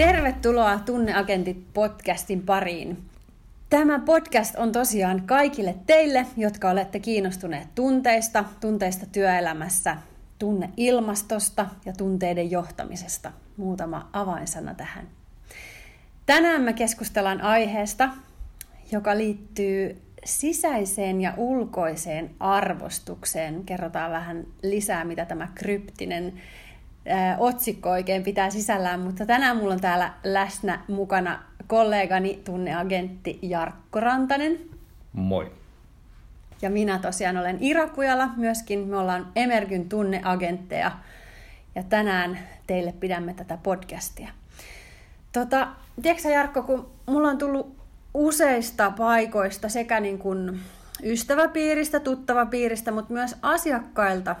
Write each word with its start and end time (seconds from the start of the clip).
Tervetuloa 0.00 0.78
Tunneagentit 0.78 1.72
podcastin 1.74 2.42
pariin. 2.42 2.98
Tämä 3.70 3.98
podcast 3.98 4.54
on 4.56 4.72
tosiaan 4.72 5.22
kaikille 5.26 5.74
teille, 5.86 6.26
jotka 6.36 6.70
olette 6.70 7.00
kiinnostuneet 7.00 7.68
tunteista, 7.74 8.44
tunteista 8.60 9.06
työelämässä, 9.06 9.96
tunneilmastosta 10.38 11.66
ja 11.86 11.92
tunteiden 11.92 12.50
johtamisesta. 12.50 13.32
Muutama 13.56 14.10
avainsana 14.12 14.74
tähän. 14.74 15.08
Tänään 16.26 16.62
me 16.62 16.72
keskustellaan 16.72 17.40
aiheesta, 17.40 18.08
joka 18.92 19.16
liittyy 19.16 20.02
sisäiseen 20.24 21.20
ja 21.20 21.34
ulkoiseen 21.36 22.30
arvostukseen. 22.38 23.64
Kerrotaan 23.64 24.10
vähän 24.10 24.46
lisää, 24.62 25.04
mitä 25.04 25.24
tämä 25.24 25.48
kryptinen 25.54 26.32
otsikko 27.38 27.90
oikein 27.90 28.22
pitää 28.22 28.50
sisällään, 28.50 29.00
mutta 29.00 29.26
tänään 29.26 29.56
mulla 29.56 29.74
on 29.74 29.80
täällä 29.80 30.12
läsnä 30.24 30.80
mukana 30.88 31.42
kollegani 31.66 32.40
tunneagentti 32.44 33.38
Jarkko 33.42 34.00
Rantanen. 34.00 34.58
Moi. 35.12 35.52
Ja 36.62 36.70
minä 36.70 36.98
tosiaan 36.98 37.36
olen 37.36 37.58
Ira 37.60 37.88
Kujala, 37.88 38.28
myöskin 38.36 38.78
me 38.88 38.96
ollaan 38.96 39.32
Emergyn 39.36 39.88
tunneagentteja. 39.88 40.92
Ja 41.74 41.82
tänään 41.82 42.38
teille 42.66 42.92
pidämme 42.92 43.34
tätä 43.34 43.58
podcastia. 43.62 44.28
Tota, 45.32 45.68
tiedätkö 46.02 46.28
Jarkko, 46.28 46.62
kun 46.62 46.90
mulla 47.06 47.28
on 47.28 47.38
tullut 47.38 47.76
useista 48.14 48.90
paikoista 48.90 49.68
sekä 49.68 50.00
niin 50.00 50.18
kuin 50.18 50.60
ystäväpiiristä, 51.02 52.00
tuttavapiiristä, 52.00 52.92
mutta 52.92 53.12
myös 53.12 53.36
asiakkailta 53.42 54.36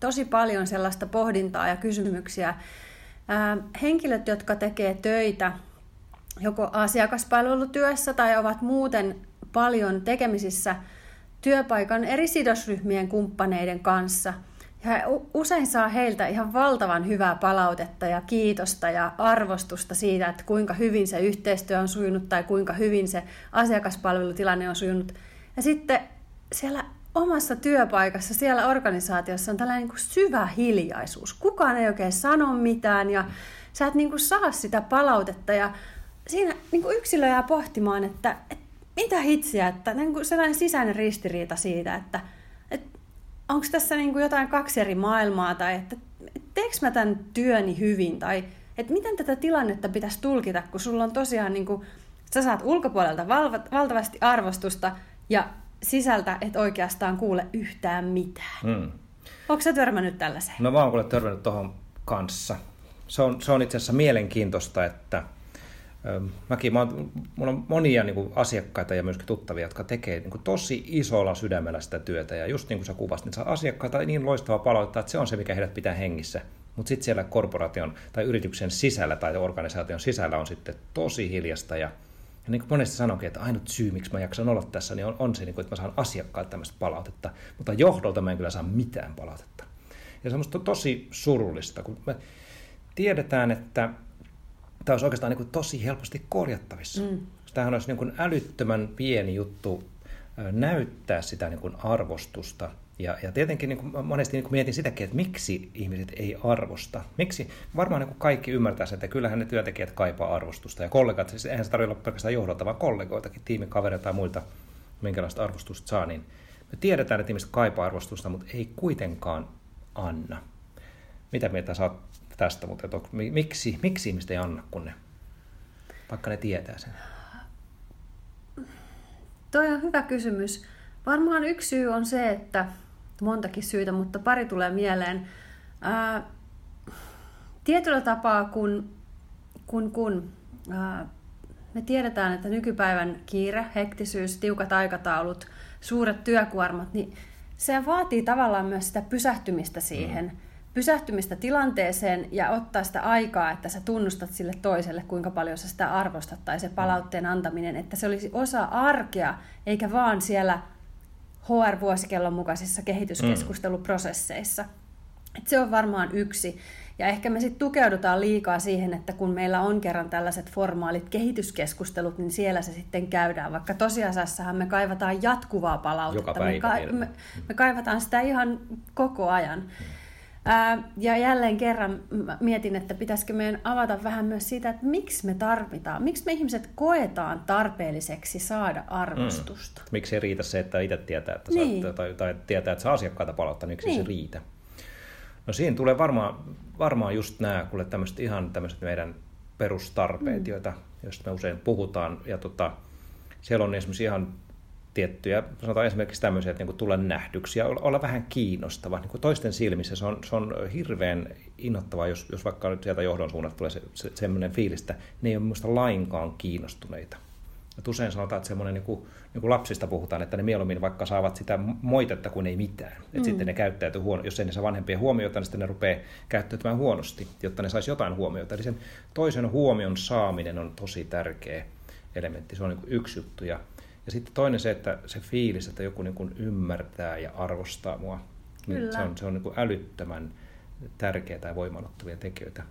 tosi 0.00 0.24
paljon 0.24 0.66
sellaista 0.66 1.06
pohdintaa 1.06 1.68
ja 1.68 1.76
kysymyksiä. 1.76 2.54
Ää, 3.28 3.56
henkilöt, 3.82 4.28
jotka 4.28 4.56
tekee 4.56 4.94
töitä 4.94 5.52
joko 6.40 6.70
asiakaspalvelutyössä 6.72 8.14
tai 8.14 8.36
ovat 8.36 8.62
muuten 8.62 9.16
paljon 9.52 10.00
tekemisissä 10.00 10.76
työpaikan 11.40 12.04
eri 12.04 12.28
sidosryhmien 12.28 13.08
kumppaneiden 13.08 13.80
kanssa. 13.80 14.34
Ja 14.84 14.90
he 14.90 15.02
usein 15.34 15.66
saa 15.66 15.88
heiltä 15.88 16.26
ihan 16.26 16.52
valtavan 16.52 17.06
hyvää 17.06 17.34
palautetta 17.34 18.06
ja 18.06 18.20
kiitosta 18.20 18.90
ja 18.90 19.12
arvostusta 19.18 19.94
siitä, 19.94 20.26
että 20.26 20.44
kuinka 20.44 20.74
hyvin 20.74 21.08
se 21.08 21.20
yhteistyö 21.20 21.78
on 21.78 21.88
sujunut 21.88 22.28
tai 22.28 22.42
kuinka 22.42 22.72
hyvin 22.72 23.08
se 23.08 23.22
asiakaspalvelutilanne 23.52 24.68
on 24.68 24.76
sujunut. 24.76 25.14
Ja 25.56 25.62
sitten 25.62 26.00
siellä 26.52 26.84
omassa 27.16 27.56
työpaikassa, 27.56 28.34
siellä 28.34 28.66
organisaatiossa 28.66 29.50
on 29.50 29.56
tällainen 29.56 29.88
niin 29.88 29.98
syvä 29.98 30.46
hiljaisuus. 30.46 31.34
Kukaan 31.34 31.76
ei 31.76 31.86
oikein 31.86 32.12
sano 32.12 32.52
mitään 32.52 33.10
ja 33.10 33.24
sä 33.72 33.86
et 33.86 33.94
niin 33.94 34.18
saa 34.18 34.52
sitä 34.52 34.80
palautetta 34.80 35.52
ja 35.52 35.72
siinä 36.26 36.54
niin 36.72 36.82
kuin 36.82 36.96
yksilö 36.96 37.26
jää 37.26 37.42
pohtimaan, 37.42 38.04
että, 38.04 38.36
että 38.50 38.64
mitä 38.96 39.20
hitsiä, 39.20 39.68
että 39.68 39.94
niin 39.94 40.12
kuin 40.12 40.24
sellainen 40.24 40.54
sisäinen 40.54 40.96
ristiriita 40.96 41.56
siitä, 41.56 41.94
että, 41.94 42.20
että 42.70 42.98
onko 43.48 43.66
tässä 43.70 43.96
niin 43.96 44.12
kuin 44.12 44.22
jotain 44.22 44.48
kaksi 44.48 44.80
eri 44.80 44.94
maailmaa 44.94 45.54
tai 45.54 45.74
että 45.74 45.96
teekö 46.54 46.76
mä 46.82 46.90
tämän 46.90 47.18
työni 47.34 47.78
hyvin 47.78 48.18
tai 48.18 48.44
että 48.78 48.92
miten 48.92 49.16
tätä 49.16 49.36
tilannetta 49.36 49.88
pitäisi 49.88 50.20
tulkita, 50.20 50.62
kun 50.70 50.80
sulla 50.80 51.04
on 51.04 51.12
tosiaan 51.12 51.52
niin 51.52 51.66
kuin, 51.66 51.86
sä 52.34 52.42
saat 52.42 52.60
ulkopuolelta 52.64 53.28
valtavasti 53.72 54.18
arvostusta 54.20 54.96
ja 55.28 55.48
sisältä 55.90 56.38
et 56.40 56.56
oikeastaan 56.56 57.16
kuule 57.16 57.46
yhtään 57.52 58.04
mitään. 58.04 58.58
Mm. 58.62 58.92
Onko 59.48 59.62
sä 59.62 59.72
törmännyt 59.72 60.18
tällaiseen? 60.18 60.56
No 60.60 60.70
mä 60.70 60.82
oon 60.82 60.90
kuule 60.90 61.04
törmännyt 61.04 61.42
tuohon 61.42 61.74
kanssa. 62.04 62.56
Se 63.08 63.22
on, 63.22 63.42
se 63.42 63.52
on 63.52 63.62
itse 63.62 63.76
asiassa 63.76 63.92
mielenkiintoista, 63.92 64.84
että 64.84 65.22
ö, 66.06 66.20
mäkin, 66.48 66.72
mä 66.72 66.78
oon, 66.78 67.10
mulla 67.36 67.52
on 67.52 67.64
monia 67.68 68.04
niin 68.04 68.14
kuin, 68.14 68.32
asiakkaita 68.36 68.94
ja 68.94 69.02
myöskin 69.02 69.26
tuttavia, 69.26 69.64
jotka 69.64 69.84
tekee 69.84 70.20
niin 70.20 70.30
kuin, 70.30 70.42
tosi 70.42 70.84
isolla 70.86 71.34
sydämellä 71.34 71.80
sitä 71.80 71.98
työtä. 71.98 72.36
Ja 72.36 72.46
just 72.46 72.68
niin 72.68 72.78
kuin 72.78 72.86
sä 72.86 72.94
kuvasit, 72.94 73.24
niin 73.24 73.32
saa 73.32 73.52
asiakkaita 73.52 73.98
niin 73.98 74.26
loistava 74.26 74.58
palautetta, 74.58 75.00
että 75.00 75.12
se 75.12 75.18
on 75.18 75.26
se, 75.26 75.36
mikä 75.36 75.54
heidät 75.54 75.74
pitää 75.74 75.94
hengissä. 75.94 76.40
Mutta 76.76 76.88
sitten 76.88 77.04
siellä 77.04 77.24
korporaation 77.24 77.94
tai 78.12 78.24
yrityksen 78.24 78.70
sisällä 78.70 79.16
tai 79.16 79.36
organisaation 79.36 80.00
sisällä 80.00 80.38
on 80.38 80.46
sitten 80.46 80.74
tosi 80.94 81.30
hiljasta 81.30 81.76
ja 81.76 81.90
ja 82.46 82.50
niin 82.50 82.60
kuin 82.60 82.70
monesti 82.70 82.96
sanoinkin, 82.96 83.26
että 83.26 83.40
ainut 83.40 83.68
syy, 83.68 83.90
miksi 83.90 84.12
mä 84.12 84.20
jaksan 84.20 84.48
olla 84.48 84.62
tässä, 84.62 84.94
niin 84.94 85.06
on, 85.06 85.16
on 85.18 85.34
se, 85.34 85.44
niin 85.44 85.54
kuin, 85.54 85.62
että 85.62 85.72
mä 85.72 85.76
saan 85.76 85.92
asiakkailta 85.96 86.50
tämmöistä 86.50 86.76
palautetta, 86.78 87.30
mutta 87.56 87.72
johdolta 87.72 88.20
mä 88.20 88.30
en 88.30 88.36
kyllä 88.36 88.50
saa 88.50 88.62
mitään 88.62 89.14
palautetta. 89.14 89.64
Ja 90.24 90.30
se 90.30 90.36
on 90.36 90.64
tosi 90.64 91.08
surullista, 91.10 91.82
kun 91.82 91.98
me 92.06 92.16
tiedetään, 92.94 93.50
että 93.50 93.90
tämä 94.84 94.94
olisi 94.94 95.06
oikeastaan 95.06 95.30
niin 95.30 95.36
kuin 95.36 95.48
tosi 95.48 95.84
helposti 95.84 96.26
korjattavissa. 96.28 97.02
Mm. 97.02 97.18
Tämähän 97.54 97.74
olisi 97.74 97.88
niin 97.88 97.96
kuin 97.96 98.12
älyttömän 98.18 98.88
pieni 98.96 99.34
juttu 99.34 99.84
näyttää 100.52 101.22
sitä 101.22 101.48
niin 101.48 101.60
kuin 101.60 101.74
arvostusta 101.82 102.70
ja, 102.98 103.18
ja 103.22 103.32
tietenkin 103.32 103.68
niin 103.68 103.78
kuin 103.78 104.06
monesti 104.06 104.36
niin 104.36 104.44
kuin 104.44 104.52
mietin 104.52 104.74
sitäkin, 104.74 105.04
että 105.04 105.16
miksi 105.16 105.70
ihmiset 105.74 106.12
ei 106.16 106.36
arvosta. 106.44 107.04
Miksi? 107.18 107.48
Varmaan 107.76 108.00
niin 108.00 108.08
kuin 108.08 108.18
kaikki 108.18 108.50
ymmärtää 108.50 108.86
että 108.92 109.08
kyllähän 109.08 109.38
ne 109.38 109.44
työntekijät 109.44 109.92
kaipaa 109.92 110.34
arvostusta. 110.34 110.82
Ja 110.82 110.88
kollegat, 110.88 111.28
siis 111.28 111.46
eihän 111.46 111.64
se 111.64 111.70
tarvitse 111.70 111.90
olla 111.90 112.00
pelkästään 112.04 112.34
johdolta, 112.34 112.64
vaan 112.64 112.76
kollegoitakin, 112.76 113.42
tiimikavereita 113.44 114.02
tai 114.02 114.12
muilta, 114.12 114.42
minkälaista 115.02 115.44
arvostusta 115.44 115.88
saa. 115.88 116.06
Niin 116.06 116.20
me 116.72 116.78
tiedetään, 116.80 117.20
että 117.20 117.30
ihmiset 117.30 117.50
kaipaa 117.50 117.86
arvostusta, 117.86 118.28
mutta 118.28 118.46
ei 118.54 118.72
kuitenkaan 118.76 119.48
anna. 119.94 120.42
Mitä 121.32 121.48
mieltä 121.48 121.74
saat 121.74 121.92
tästä, 122.36 122.66
mutta 122.66 122.86
että 122.86 123.00
miksi, 123.12 123.78
miksi 123.82 124.08
ihmiset 124.08 124.30
ei 124.30 124.36
anna, 124.36 124.62
kun 124.70 124.84
ne, 124.84 124.94
vaikka 126.10 126.30
ne 126.30 126.36
tietää 126.36 126.78
sen? 126.78 126.92
Toi 129.50 129.68
on 129.68 129.82
hyvä 129.82 130.02
kysymys. 130.02 130.64
Varmaan 131.06 131.44
yksi 131.44 131.68
syy 131.68 131.86
on 131.88 132.06
se, 132.06 132.30
että 132.30 132.66
montakin 133.20 133.62
syytä, 133.62 133.92
mutta 133.92 134.18
pari 134.18 134.46
tulee 134.46 134.70
mieleen. 134.70 135.28
Ää, 135.80 136.22
tietyllä 137.64 138.00
tapaa, 138.00 138.44
kun, 138.44 138.90
kun, 139.66 139.90
kun 139.90 140.32
ää, 140.70 141.06
me 141.74 141.82
tiedetään, 141.82 142.32
että 142.32 142.48
nykypäivän 142.48 143.16
kiire, 143.26 143.66
hektisyys, 143.74 144.38
tiukat 144.38 144.72
aikataulut, 144.72 145.46
suuret 145.80 146.24
työkuormat, 146.24 146.94
niin 146.94 147.14
se 147.56 147.86
vaatii 147.86 148.22
tavallaan 148.22 148.66
myös 148.66 148.86
sitä 148.86 149.02
pysähtymistä 149.02 149.80
siihen. 149.80 150.24
Mm. 150.24 150.36
Pysähtymistä 150.74 151.36
tilanteeseen 151.36 152.28
ja 152.32 152.50
ottaa 152.50 152.84
sitä 152.84 153.00
aikaa, 153.00 153.50
että 153.50 153.68
sä 153.68 153.80
tunnustat 153.84 154.32
sille 154.32 154.52
toiselle, 154.62 155.04
kuinka 155.08 155.30
paljon 155.30 155.58
sä 155.58 155.68
sitä 155.68 155.94
arvostat, 155.94 156.44
tai 156.44 156.60
se 156.60 156.68
palautteen 156.68 157.26
antaminen, 157.26 157.76
että 157.76 157.96
se 157.96 158.06
olisi 158.06 158.30
osa 158.32 158.64
arkea, 158.64 159.34
eikä 159.66 159.92
vaan 159.92 160.22
siellä 160.22 160.58
HR-vuosikellon 161.50 162.32
mukaisissa 162.32 162.82
kehityskeskusteluprosesseissa. 162.82 164.64
Et 165.38 165.48
se 165.48 165.60
on 165.60 165.70
varmaan 165.70 166.08
yksi. 166.12 166.58
Ja 166.98 167.06
ehkä 167.06 167.30
me 167.30 167.40
sitten 167.40 167.58
tukeudutaan 167.58 168.20
liikaa 168.20 168.58
siihen, 168.58 168.94
että 168.94 169.12
kun 169.12 169.30
meillä 169.30 169.60
on 169.60 169.80
kerran 169.80 170.10
tällaiset 170.10 170.50
formaalit 170.50 171.08
kehityskeskustelut, 171.08 172.18
niin 172.18 172.30
siellä 172.30 172.62
se 172.62 172.72
sitten 172.72 173.06
käydään. 173.06 173.52
Vaikka 173.52 173.74
tosiasiassahan 173.74 174.56
me 174.56 174.66
kaivataan 174.66 175.22
jatkuvaa 175.22 175.78
palautetta. 175.78 176.30
Joka 176.30 176.40
päivä, 176.40 176.52
me, 176.52 176.60
ka- 176.60 176.92
me, 176.92 177.08
me 177.48 177.54
kaivataan 177.54 178.00
sitä 178.00 178.20
ihan 178.20 178.60
koko 178.94 179.28
ajan. 179.28 179.60
Hmm. 179.60 179.70
Ja 180.96 181.16
jälleen 181.16 181.56
kerran 181.56 182.00
mietin, 182.40 182.76
että 182.76 182.94
pitäisikö 182.94 183.32
meidän 183.32 183.60
avata 183.64 183.98
vähän 184.02 184.24
myös 184.24 184.48
siitä, 184.48 184.70
että 184.70 184.86
miksi 184.86 185.26
me 185.26 185.34
tarvitaan, 185.34 186.02
miksi 186.02 186.22
me 186.26 186.32
ihmiset 186.32 186.70
koetaan 186.74 187.42
tarpeelliseksi 187.46 188.38
saada 188.38 188.84
arvostusta. 188.88 189.80
Mm. 189.80 189.88
Miksi 189.92 190.16
ei 190.16 190.20
riitä 190.20 190.42
se, 190.42 190.58
että 190.58 190.80
itse 190.80 190.96
tietää, 190.96 191.34
että 191.34 191.52
niin. 191.52 191.82
saa, 191.82 191.92
tai, 191.92 192.14
tai 192.14 192.36
tietää, 192.46 192.72
että 192.72 192.82
saa 192.82 192.92
asiakkaita 192.92 193.32
palauttaa, 193.32 193.66
niin 193.66 193.72
miksi 193.72 193.86
niin. 193.86 194.02
se 194.02 194.08
riitä? 194.08 194.40
No 195.46 195.52
siinä 195.52 195.76
tulee 195.76 195.98
varmaan, 195.98 196.34
varmaan 196.78 197.14
just 197.14 197.40
nämä 197.40 197.66
kuule 197.70 197.84
tämmöiset 197.84 198.20
ihan 198.20 198.50
tämmöiset 198.50 198.80
meidän 198.80 199.14
perustarpeet, 199.58 200.44
mm. 200.44 200.50
joita, 200.50 200.72
joista 201.02 201.30
me 201.30 201.34
usein 201.34 201.58
puhutaan. 201.58 202.18
Ja 202.26 202.38
tota, 202.38 202.72
siellä 203.40 203.64
on 203.64 203.74
esimerkiksi 203.74 204.04
ihan 204.04 204.28
tiettyjä, 204.96 205.42
sanotaan 205.60 205.86
esimerkiksi 205.86 206.20
tämmöisiä, 206.20 206.50
että 206.50 206.64
niin 206.64 206.76
tulla 206.76 206.96
nähdyksi 206.96 207.58
ja 207.58 207.66
olla, 207.66 207.80
olla 207.80 208.02
vähän 208.02 208.26
kiinnostava. 208.28 208.98
Niin 208.98 209.20
toisten 209.20 209.52
silmissä 209.52 209.96
se 209.96 210.06
on, 210.06 210.18
se 210.24 210.36
on 210.36 210.70
hirveän 210.74 211.28
innoittavaa, 211.58 212.06
jos, 212.06 212.26
jos 212.32 212.44
vaikka 212.44 212.70
nyt 212.70 212.82
sieltä 212.82 213.02
johdon 213.02 213.30
suunnalta 213.30 213.56
tulee 213.56 213.70
se, 213.70 213.82
se, 213.94 214.10
semmoinen 214.14 214.52
fiilis, 214.52 214.80
että 214.80 214.94
ne 215.22 215.30
ei 215.30 215.36
ole 215.36 215.42
minusta 215.42 215.74
lainkaan 215.74 216.34
kiinnostuneita. 216.38 217.16
Et 217.78 217.88
usein 217.88 218.12
sanotaan, 218.12 218.36
että 218.36 218.48
semmoinen, 218.48 218.74
niin 218.74 218.84
kuin, 218.84 219.06
niin 219.34 219.40
kuin 219.40 219.50
lapsista 219.50 219.86
puhutaan, 219.86 220.22
että 220.22 220.36
ne 220.36 220.42
mieluummin 220.42 220.80
vaikka 220.80 221.06
saavat 221.06 221.36
sitä 221.36 221.58
moitetta 221.82 222.30
kuin 222.30 222.46
ei 222.46 222.56
mitään. 222.56 222.92
Et 222.92 223.20
mm. 223.20 223.24
sitten 223.24 223.46
ne 223.46 223.54
käyttäytyy 223.54 224.00
huono, 224.00 224.24
jos 224.24 224.40
ei 224.40 224.46
ne 224.46 224.52
saa 224.52 224.62
vanhempien 224.62 224.98
huomiota, 224.98 225.38
niin 225.38 225.44
sitten 225.44 225.60
ne 225.60 225.66
rupeaa 225.66 226.00
käyttäytymään 226.28 226.78
huonosti, 226.78 227.28
jotta 227.42 227.62
ne 227.62 227.68
saisi 227.68 227.90
jotain 227.90 228.16
huomiota. 228.16 228.54
Eli 228.54 228.62
sen 228.62 228.78
toisen 229.14 229.50
huomion 229.50 229.96
saaminen 229.96 230.58
on 230.58 230.72
tosi 230.76 231.04
tärkeä 231.04 231.64
elementti. 232.14 232.56
Se 232.56 232.62
on 232.64 232.70
niin 232.70 232.80
kuin 232.80 232.92
yksi 232.92 233.18
juttu. 233.18 233.44
Ja 233.44 233.60
ja 234.06 234.12
sitten 234.12 234.34
toinen 234.34 234.60
se, 234.60 234.70
että 234.70 234.98
se 235.06 235.20
fiilis, 235.20 235.68
että 235.68 235.82
joku 235.82 236.02
niin 236.02 236.14
kuin 236.14 236.34
ymmärtää 236.38 237.18
ja 237.18 237.30
arvostaa 237.34 237.98
mua, 237.98 238.20
niin 238.66 238.78
Kyllä. 238.80 238.92
se 238.92 238.98
on, 238.98 239.18
se 239.18 239.26
on 239.26 239.34
niin 239.34 239.42
kuin 239.42 239.58
älyttömän 239.58 240.32
tärkeää 240.98 241.40
ja 241.44 241.54
voimanottavia 241.54 242.16
tekijöitä. 242.16 242.62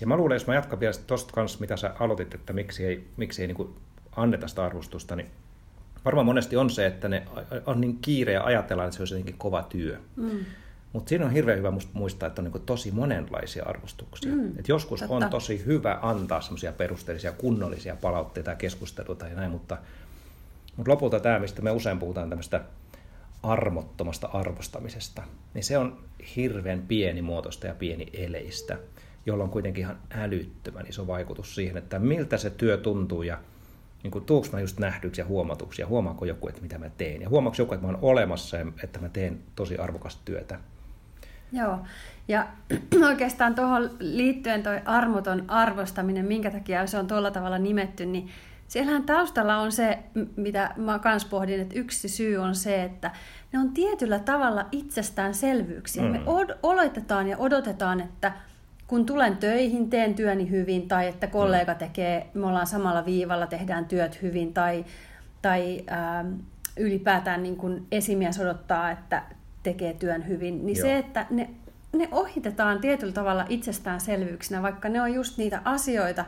Ja 0.00 0.06
mä 0.06 0.16
luulen, 0.16 0.36
jos 0.36 0.46
mä 0.46 0.54
jatkan 0.54 0.80
vielä 0.80 0.94
tuosta 1.06 1.32
kanssa, 1.32 1.60
mitä 1.60 1.76
sä 1.76 1.94
aloitit, 2.00 2.34
että 2.34 2.52
miksi 2.52 2.84
ei, 2.84 3.08
miksi 3.16 3.42
ei 3.42 3.48
niin 3.48 3.56
kuin 3.56 3.74
anneta 4.16 4.48
sitä 4.48 4.64
arvostusta, 4.64 5.16
niin 5.16 5.30
varmaan 6.04 6.26
monesti 6.26 6.56
on 6.56 6.70
se, 6.70 6.86
että 6.86 7.08
ne 7.08 7.26
on 7.66 7.80
niin 7.80 7.98
kiire 8.02 8.32
ja 8.32 8.44
ajatellaan, 8.44 8.86
että 8.86 8.96
se 8.96 9.02
olisi 9.02 9.14
jotenkin 9.14 9.38
kova 9.38 9.62
työ. 9.62 9.98
Mm. 10.16 10.44
Mutta 10.92 11.08
siinä 11.08 11.24
on 11.24 11.30
hirveän 11.30 11.58
hyvä 11.58 11.72
muistaa, 11.92 12.26
että 12.26 12.42
on 12.42 12.50
niin 12.52 12.62
tosi 12.62 12.90
monenlaisia 12.90 13.64
arvostuksia. 13.64 14.32
Mm, 14.32 14.58
Et 14.58 14.68
joskus 14.68 15.00
totta. 15.00 15.14
on 15.14 15.30
tosi 15.30 15.66
hyvä 15.66 15.98
antaa 16.02 16.40
semmoisia 16.40 16.72
perusteellisia, 16.72 17.32
kunnollisia 17.32 17.96
palautteita 17.96 18.50
ja 18.50 18.56
keskusteluita 18.56 19.28
ja 19.28 19.34
näin, 19.34 19.50
mutta, 19.50 19.78
mutta 20.76 20.92
lopulta 20.92 21.20
tämä, 21.20 21.38
mistä 21.38 21.62
me 21.62 21.70
usein 21.70 21.98
puhutaan 21.98 22.28
tämmöistä 22.28 22.64
armottomasta 23.42 24.28
arvostamisesta, 24.32 25.22
niin 25.54 25.64
se 25.64 25.78
on 25.78 25.98
hirveän 26.36 26.82
pieni 26.88 27.22
muotoista 27.22 27.66
ja 27.66 27.74
pieni 27.74 28.06
eleistä, 28.12 28.78
jolla 29.26 29.44
on 29.44 29.50
kuitenkin 29.50 29.80
ihan 29.80 29.98
älyttömän 30.10 30.86
iso 30.88 31.06
vaikutus 31.06 31.54
siihen, 31.54 31.76
että 31.76 31.98
miltä 31.98 32.36
se 32.36 32.50
työ 32.50 32.76
tuntuu 32.76 33.22
ja 33.22 33.38
niin 34.02 34.10
kuin, 34.10 34.24
tuuks 34.24 34.52
mä 34.52 34.60
just 34.60 34.78
nähdyksi 34.78 35.20
ja 35.20 35.26
huomatuksi 35.26 35.82
ja 35.82 35.86
huomaako 35.86 36.24
joku, 36.24 36.48
että 36.48 36.62
mitä 36.62 36.78
mä 36.78 36.90
teen 36.90 37.22
ja 37.22 37.28
huomaako 37.28 37.56
joku, 37.58 37.74
että 37.74 37.86
mä 37.86 37.92
oon 37.92 38.02
olemassa 38.02 38.56
ja 38.56 38.66
että 38.82 39.00
mä 39.00 39.08
teen 39.08 39.38
tosi 39.56 39.78
arvokasta 39.78 40.22
työtä. 40.24 40.58
Joo, 41.52 41.78
ja 42.28 42.46
oikeastaan 43.08 43.54
tuohon 43.54 43.90
liittyen 43.98 44.62
toi 44.62 44.80
armoton 44.84 45.50
arvostaminen, 45.50 46.24
minkä 46.24 46.50
takia 46.50 46.86
se 46.86 46.98
on 46.98 47.06
tuolla 47.06 47.30
tavalla 47.30 47.58
nimetty, 47.58 48.06
niin 48.06 48.28
siellähän 48.70 49.02
taustalla 49.02 49.58
on 49.58 49.72
se, 49.72 49.98
mitä 50.36 50.74
mä 50.76 50.98
kans 50.98 51.24
pohdin, 51.24 51.60
että 51.60 51.78
yksi 51.78 52.08
syy 52.08 52.36
on 52.36 52.54
se, 52.54 52.82
että 52.82 53.10
ne 53.52 53.58
on 53.58 53.70
tietyllä 53.70 54.18
tavalla 54.18 54.66
itsestäänselvyyksiä. 54.72 56.02
Mm. 56.02 56.08
Me 56.08 56.18
od- 56.18 56.58
oletetaan 56.62 57.28
ja 57.28 57.38
odotetaan, 57.38 58.00
että 58.00 58.32
kun 58.86 59.06
tulen 59.06 59.36
töihin, 59.36 59.90
teen 59.90 60.14
työni 60.14 60.50
hyvin, 60.50 60.88
tai 60.88 61.08
että 61.08 61.26
kollega 61.26 61.72
mm. 61.72 61.78
tekee, 61.78 62.30
me 62.34 62.46
ollaan 62.46 62.66
samalla 62.66 63.06
viivalla, 63.06 63.46
tehdään 63.46 63.84
työt 63.84 64.22
hyvin, 64.22 64.54
tai, 64.54 64.84
tai 65.42 65.84
ää, 65.86 66.24
ylipäätään 66.76 67.42
niin 67.42 67.56
kun 67.56 67.86
esimies 67.92 68.40
odottaa, 68.40 68.90
että 68.90 69.22
tekee 69.62 69.92
työn 69.92 70.28
hyvin, 70.28 70.66
niin 70.66 70.78
Joo. 70.78 70.86
se, 70.86 70.98
että 70.98 71.26
ne, 71.30 71.50
ne 71.92 72.08
ohitetaan 72.12 72.80
tietyllä 72.80 73.12
tavalla 73.12 73.46
itsestäänselvyyksinä, 73.48 74.62
vaikka 74.62 74.88
ne 74.88 75.02
on 75.02 75.14
just 75.14 75.38
niitä 75.38 75.60
asioita, 75.64 76.24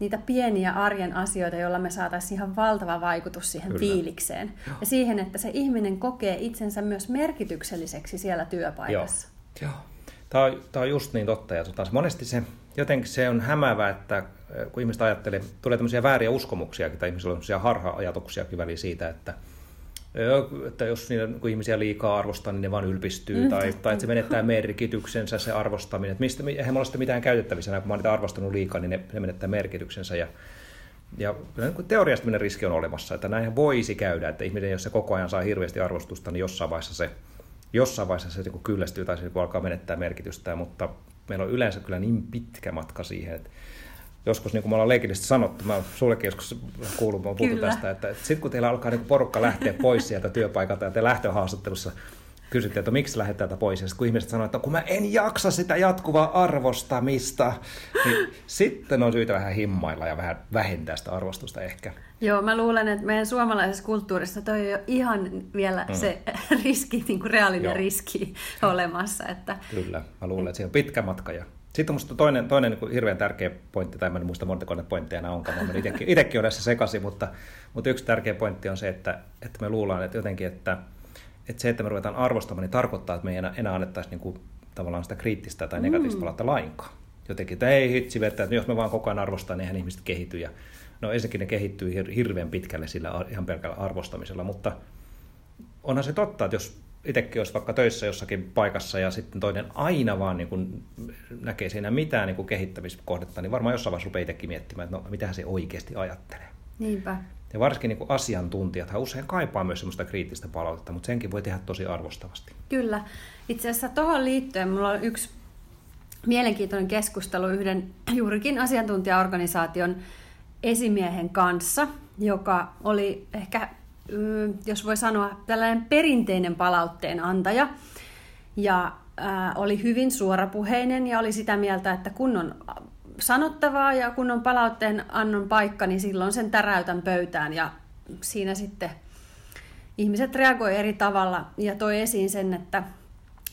niitä 0.00 0.18
pieniä 0.18 0.72
arjen 0.72 1.16
asioita, 1.16 1.56
joilla 1.56 1.78
me 1.78 1.90
saataisiin 1.90 2.38
ihan 2.38 2.56
valtava 2.56 3.00
vaikutus 3.00 3.52
siihen 3.52 3.68
Kyllä. 3.68 3.80
fiilikseen. 3.80 4.52
Joo. 4.66 4.76
Ja 4.80 4.86
siihen, 4.86 5.18
että 5.18 5.38
se 5.38 5.50
ihminen 5.54 5.98
kokee 5.98 6.36
itsensä 6.40 6.82
myös 6.82 7.08
merkitykselliseksi 7.08 8.18
siellä 8.18 8.44
työpaikassa. 8.44 9.28
Joo. 9.62 9.70
Joo. 9.70 9.80
Tämä 10.30 10.44
on, 10.44 10.60
tämä 10.72 10.82
on 10.82 10.90
just 10.90 11.12
niin 11.12 11.26
totta. 11.26 11.54
Ja 11.54 11.64
tota, 11.64 11.86
monesti 11.92 12.24
se, 12.24 12.42
jotenkin 12.76 13.08
se 13.08 13.28
on 13.28 13.40
hämävä, 13.40 13.88
että 13.88 14.22
kun 14.72 14.80
ihmiset 14.80 15.02
ajattelee, 15.02 15.40
tulee 15.62 15.78
tämmöisiä 15.78 16.02
vääriä 16.02 16.30
uskomuksiakin, 16.30 16.98
tai 16.98 17.08
ihmisillä 17.08 17.34
on 17.34 17.60
harha-ajatuksiakin 17.60 18.58
väliin 18.58 18.78
siitä, 18.78 19.08
että 19.08 19.34
että 20.66 20.84
jos 20.84 21.08
niitä, 21.08 21.28
kun 21.40 21.50
ihmisiä 21.50 21.78
liikaa 21.78 22.18
arvostaa, 22.18 22.52
niin 22.52 22.62
ne 22.62 22.70
vaan 22.70 22.84
ylpistyy, 22.84 23.42
mm, 23.44 23.48
tai, 23.50 23.72
tai 23.72 23.92
että 23.92 24.00
se 24.00 24.06
menettää 24.06 24.42
merkityksensä, 24.42 25.38
se 25.38 25.52
arvostaminen. 25.52 26.12
Että 26.12 26.20
mistä, 26.20 26.42
eihän 26.46 26.74
mulla 26.74 26.86
ole 26.90 26.98
mitään 26.98 27.22
käytettävissä, 27.22 27.80
kun 27.80 27.88
mä 27.88 27.92
oon 27.94 27.98
niitä 27.98 28.12
arvostanut 28.12 28.52
liikaa, 28.52 28.80
niin 28.80 28.90
ne, 28.90 29.00
ne 29.12 29.20
menettää 29.20 29.48
merkityksensä. 29.48 30.16
Ja, 30.16 30.26
ja 31.18 31.34
niin 31.56 31.86
teoriasta 31.88 32.38
riski 32.38 32.66
on 32.66 32.72
olemassa, 32.72 33.14
että 33.14 33.28
näinhän 33.28 33.56
voisi 33.56 33.94
käydä, 33.94 34.28
että 34.28 34.44
ihminen, 34.44 34.70
jos 34.70 34.82
se 34.82 34.90
koko 34.90 35.14
ajan 35.14 35.30
saa 35.30 35.40
hirveästi 35.40 35.80
arvostusta, 35.80 36.30
niin 36.30 36.40
jossain 36.40 36.70
vaiheessa 36.70 36.94
se, 36.94 37.10
jossain 37.72 38.08
vaiheessa 38.08 38.42
se 38.42 38.50
niin 38.50 38.62
kyllästyy 38.62 39.04
tai 39.04 39.16
se 39.16 39.22
niin 39.22 39.32
alkaa 39.36 39.60
menettää 39.60 39.96
merkitystä, 39.96 40.56
mutta 40.56 40.88
meillä 41.28 41.44
on 41.44 41.50
yleensä 41.50 41.80
kyllä 41.80 41.98
niin 41.98 42.22
pitkä 42.22 42.72
matka 42.72 43.02
siihen, 43.02 43.34
että 43.34 43.50
joskus, 44.26 44.52
niin 44.52 44.62
kuin 44.62 44.70
me 44.70 44.74
ollaan 44.74 44.88
leikillisesti 44.88 45.26
sanottu, 45.26 45.64
mä 45.64 45.82
sullekin 45.96 46.28
joskus 46.28 46.60
kuullut, 46.96 47.24
mä 47.24 47.34
puhuttu 47.34 47.60
tästä, 47.60 47.90
että, 47.90 48.08
että 48.08 48.26
sitten 48.26 48.40
kun 48.40 48.50
teillä 48.50 48.68
alkaa 48.68 48.90
niin 48.90 49.04
porukka 49.04 49.42
lähteä 49.42 49.74
pois 49.82 50.08
sieltä 50.08 50.28
työpaikalta 50.28 50.84
ja 50.84 50.90
te 50.90 51.04
lähtöhaastattelussa 51.04 51.92
kysytte, 52.50 52.78
että 52.78 52.90
miksi 52.90 53.18
lähdet 53.18 53.36
täältä 53.36 53.56
pois, 53.56 53.80
ja 53.80 53.88
kun 53.96 54.06
ihmiset 54.06 54.30
sanoo, 54.30 54.44
että 54.44 54.58
kun 54.58 54.72
mä 54.72 54.80
en 54.80 55.12
jaksa 55.12 55.50
sitä 55.50 55.76
jatkuvaa 55.76 56.42
arvostamista, 56.42 57.52
niin 58.04 58.34
sitten 58.46 59.02
on 59.02 59.12
syytä 59.12 59.32
vähän 59.32 59.52
himmailla 59.52 60.06
ja 60.06 60.16
vähän 60.16 60.38
vähentää 60.52 60.96
sitä 60.96 61.12
arvostusta 61.12 61.60
ehkä. 61.60 61.92
Joo, 62.20 62.42
mä 62.42 62.56
luulen, 62.56 62.88
että 62.88 63.06
meidän 63.06 63.26
suomalaisessa 63.26 63.84
kulttuurissa 63.84 64.42
toi 64.42 64.60
on 64.60 64.70
jo 64.70 64.78
ihan 64.86 65.30
vielä 65.54 65.84
mm. 65.88 65.94
se 65.94 66.18
riski, 66.64 67.04
niin 67.08 67.20
kuin 67.20 67.30
reaalinen 67.30 67.64
Joo. 67.64 67.74
riski 67.74 68.34
olemassa. 68.62 69.24
Että... 69.28 69.56
Kyllä, 69.70 70.02
mä 70.20 70.26
luulen, 70.26 70.48
että 70.48 70.56
siinä 70.56 70.66
on 70.66 70.72
pitkä 70.72 71.02
matka 71.02 71.32
ja 71.32 71.44
sitten 71.76 71.94
minusta 71.94 72.14
toinen, 72.14 72.48
toinen 72.48 72.78
niin 72.80 72.90
hirveän 72.90 73.16
tärkeä 73.16 73.50
pointti, 73.72 73.98
tai 73.98 74.10
en 74.16 74.26
muista 74.26 74.46
montako 74.46 74.74
ne 74.74 74.82
pointteja 74.82 75.22
nämä 75.22 75.34
onkaan, 75.34 75.66
mä 75.66 75.72
itsekin, 75.74 76.08
itsekin 76.08 76.40
olen 76.40 76.50
tässä 76.50 76.62
sekaisin, 76.62 77.02
mutta, 77.02 77.28
mutta 77.74 77.90
yksi 77.90 78.04
tärkeä 78.04 78.34
pointti 78.34 78.68
on 78.68 78.76
se, 78.76 78.88
että, 78.88 79.18
että 79.42 79.58
me 79.60 79.68
luullaan 79.68 80.04
että 80.04 80.18
jotenkin, 80.18 80.46
että, 80.46 80.78
että 81.48 81.62
se, 81.62 81.68
että 81.68 81.82
me 81.82 81.88
ruvetaan 81.88 82.16
arvostamaan, 82.16 82.62
niin 82.62 82.70
tarkoittaa, 82.70 83.16
että 83.16 83.24
me 83.24 83.30
ei 83.30 83.36
enää, 83.36 83.54
enää 83.56 83.74
annettaisi 83.74 84.10
niin 84.10 84.20
kuin, 84.20 84.40
tavallaan 84.74 85.02
sitä 85.04 85.16
kriittistä 85.16 85.68
tai 85.68 85.80
negatiivista 85.80 86.16
mm. 86.16 86.20
palautta 86.20 86.46
lainkaan. 86.46 86.90
Jotenkin, 87.28 87.54
että 87.54 87.68
ei 87.68 87.92
hitsi 87.92 88.20
vettä, 88.20 88.42
että 88.42 88.54
jos 88.54 88.66
me 88.66 88.76
vaan 88.76 88.90
koko 88.90 89.10
ajan 89.10 89.18
arvostaa, 89.18 89.56
niin 89.56 89.60
eihän 89.60 89.76
ihmiset 89.76 90.00
kehity. 90.04 90.38
Ja, 90.38 90.50
no 91.00 91.12
ensinnäkin 91.12 91.40
ne 91.40 91.46
kehittyy 91.46 91.94
hirveän 92.16 92.50
pitkälle 92.50 92.86
sillä 92.86 93.24
ihan 93.30 93.46
pelkällä 93.46 93.76
arvostamisella, 93.76 94.44
mutta 94.44 94.72
onhan 95.82 96.04
se 96.04 96.12
totta, 96.12 96.44
että 96.44 96.54
jos 96.54 96.85
itsekin 97.06 97.40
olisi 97.40 97.54
vaikka 97.54 97.72
töissä 97.72 98.06
jossakin 98.06 98.50
paikassa 98.54 98.98
ja 98.98 99.10
sitten 99.10 99.40
toinen 99.40 99.64
aina 99.74 100.18
vaan 100.18 100.36
niin 100.36 100.48
kuin 100.48 100.84
näkee 101.40 101.68
siinä 101.68 101.90
mitään 101.90 102.26
niin 102.26 102.36
kuin 102.36 102.46
kehittämiskohdetta, 102.46 103.42
niin 103.42 103.50
varmaan 103.50 103.72
jossain 103.72 103.92
vaiheessa 103.92 104.08
rupeaa 104.08 104.20
itsekin 104.20 104.48
miettimään, 104.48 104.84
että 104.84 104.96
no, 104.96 105.04
mitä 105.10 105.32
se 105.32 105.46
oikeasti 105.46 105.96
ajattelee. 105.96 106.48
Niinpä. 106.78 107.16
Ja 107.52 107.60
varsinkin 107.60 107.88
niin 107.88 108.06
asiantuntijat 108.08 108.90
usein 108.96 109.26
kaipaa 109.26 109.64
myös 109.64 109.80
sellaista 109.80 110.04
kriittistä 110.04 110.48
palautetta, 110.48 110.92
mutta 110.92 111.06
senkin 111.06 111.30
voi 111.30 111.42
tehdä 111.42 111.58
tosi 111.66 111.86
arvostavasti. 111.86 112.52
Kyllä. 112.68 113.04
Itse 113.48 113.70
asiassa 113.70 113.88
tuohon 113.88 114.24
liittyen 114.24 114.68
minulla 114.68 114.88
on 114.88 115.04
yksi 115.04 115.30
mielenkiintoinen 116.26 116.88
keskustelu 116.88 117.48
yhden 117.48 117.90
juurikin 118.12 118.58
asiantuntijaorganisaation 118.58 119.96
esimiehen 120.62 121.28
kanssa, 121.28 121.88
joka 122.18 122.72
oli 122.84 123.26
ehkä 123.34 123.68
jos 124.66 124.84
voi 124.84 124.96
sanoa, 124.96 125.40
tällainen 125.46 125.84
perinteinen 125.84 126.54
palautteen 126.54 127.24
antaja. 127.24 127.68
Ja 128.56 128.92
ää, 129.16 129.52
oli 129.56 129.82
hyvin 129.82 130.10
suorapuheinen 130.10 131.06
ja 131.06 131.18
oli 131.18 131.32
sitä 131.32 131.56
mieltä, 131.56 131.92
että 131.92 132.10
kun 132.10 132.36
on 132.36 132.54
sanottavaa 133.20 133.92
ja 133.92 134.10
kun 134.10 134.30
on 134.30 134.42
palautteen 134.42 135.04
annon 135.08 135.48
paikka, 135.48 135.86
niin 135.86 136.00
silloin 136.00 136.32
sen 136.32 136.50
täräytän 136.50 137.02
pöytään 137.02 137.52
ja 137.52 137.70
siinä 138.20 138.54
sitten 138.54 138.90
ihmiset 139.98 140.34
reagoi 140.34 140.76
eri 140.76 140.92
tavalla 140.92 141.46
ja 141.56 141.74
toi 141.74 142.00
esiin 142.00 142.30
sen, 142.30 142.54
että, 142.54 142.82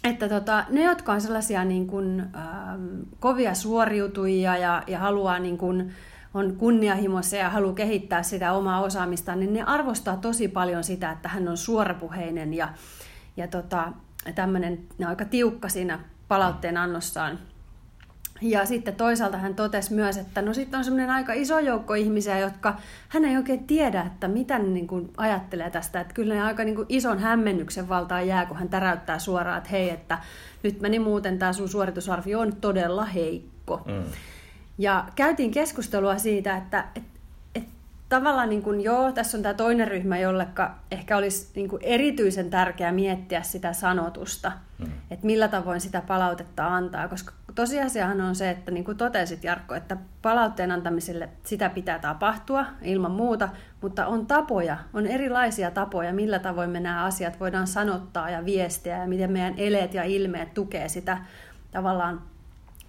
että 0.03 0.29
tota, 0.29 0.65
ne, 0.69 0.83
jotka 0.83 1.13
on 1.13 1.21
sellaisia 1.21 1.65
niin 1.65 1.87
kuin, 1.87 2.19
ähm, 2.19 2.99
kovia 3.19 3.53
suoriutujia 3.53 4.57
ja, 4.57 4.83
ja 4.87 4.99
haluaa 4.99 5.39
niin 5.39 5.57
kuin, 5.57 5.93
on 6.33 6.55
kunnianhimoisia 6.55 7.39
ja 7.39 7.49
haluaa 7.49 7.73
kehittää 7.73 8.23
sitä 8.23 8.53
omaa 8.53 8.81
osaamistaan, 8.81 9.39
niin 9.39 9.53
ne 9.53 9.63
arvostaa 9.63 10.17
tosi 10.17 10.47
paljon 10.47 10.83
sitä, 10.83 11.11
että 11.11 11.29
hän 11.29 11.47
on 11.47 11.57
suorapuheinen 11.57 12.53
ja, 12.53 12.69
ja 13.37 13.47
tota, 13.47 13.93
tämmöinen 14.35 14.79
aika 15.07 15.25
tiukka 15.25 15.69
siinä 15.69 15.99
palautteen 16.27 16.77
annossaan. 16.77 17.39
Ja 18.41 18.65
sitten 18.65 18.95
toisaalta 18.95 19.37
hän 19.37 19.55
totesi 19.55 19.93
myös, 19.93 20.17
että 20.17 20.41
no 20.41 20.53
sitten 20.53 20.77
on 20.77 20.83
semmoinen 20.83 21.09
aika 21.09 21.33
iso 21.33 21.59
joukko 21.59 21.93
ihmisiä, 21.93 22.39
jotka 22.39 22.75
hän 23.09 23.25
ei 23.25 23.37
oikein 23.37 23.67
tiedä, 23.67 24.01
että 24.01 24.27
mitä 24.27 24.59
ne 24.59 24.67
niin 24.67 24.87
kuin 24.87 25.09
ajattelee 25.17 25.69
tästä. 25.69 26.01
Että 26.01 26.13
kyllä 26.13 26.33
ne 26.33 26.43
aika 26.43 26.63
niin 26.63 26.75
kuin 26.75 26.85
ison 26.89 27.19
hämmennyksen 27.19 27.89
valtaan 27.89 28.27
jää, 28.27 28.45
kun 28.45 28.57
hän 28.57 28.69
täräyttää 28.69 29.19
suoraan, 29.19 29.57
että 29.57 29.69
hei, 29.69 29.89
että 29.89 30.17
nyt 30.63 30.81
meni 30.81 30.99
muuten 30.99 31.39
tämä 31.39 31.53
sun 31.53 31.69
suoritusarvio 31.69 32.39
on 32.39 32.55
todella 32.55 33.05
heikko. 33.05 33.81
Mm. 33.85 34.03
Ja 34.77 35.05
käytiin 35.15 35.51
keskustelua 35.51 36.17
siitä, 36.17 36.57
että 36.57 36.85
et, 36.95 37.03
et 37.55 37.63
tavallaan 38.09 38.49
niin 38.49 38.61
kuin, 38.61 38.81
joo, 38.81 39.11
tässä 39.11 39.37
on 39.37 39.43
tämä 39.43 39.53
toinen 39.53 39.87
ryhmä, 39.87 40.17
jolleka 40.17 40.75
ehkä 40.91 41.17
olisi 41.17 41.51
niin 41.55 41.69
kuin 41.69 41.81
erityisen 41.85 42.49
tärkeää 42.49 42.91
miettiä 42.91 43.41
sitä 43.41 43.73
sanotusta, 43.73 44.51
mm. 44.79 44.91
että 45.11 45.25
millä 45.25 45.47
tavoin 45.47 45.81
sitä 45.81 46.01
palautetta 46.07 46.75
antaa, 46.75 47.07
koska 47.07 47.33
tosiasiahan 47.55 48.21
on 48.21 48.35
se, 48.35 48.49
että 48.49 48.71
niin 48.71 48.83
kuin 48.83 48.97
totesit 48.97 49.43
Jarkko, 49.43 49.75
että 49.75 49.97
palautteen 50.21 50.71
antamiselle 50.71 51.29
sitä 51.43 51.69
pitää 51.69 51.99
tapahtua 51.99 52.65
ilman 52.81 53.11
muuta, 53.11 53.49
mutta 53.81 54.07
on 54.07 54.25
tapoja, 54.25 54.77
on 54.93 55.07
erilaisia 55.07 55.71
tapoja, 55.71 56.13
millä 56.13 56.39
tavoin 56.39 56.69
me 56.69 56.79
nämä 56.79 57.03
asiat 57.03 57.39
voidaan 57.39 57.67
sanottaa 57.67 58.29
ja 58.29 58.45
viestiä 58.45 58.97
ja 58.97 59.07
miten 59.07 59.31
meidän 59.31 59.53
eleet 59.57 59.93
ja 59.93 60.03
ilmeet 60.03 60.53
tukee 60.53 60.89
sitä 60.89 61.17
tavallaan 61.71 62.21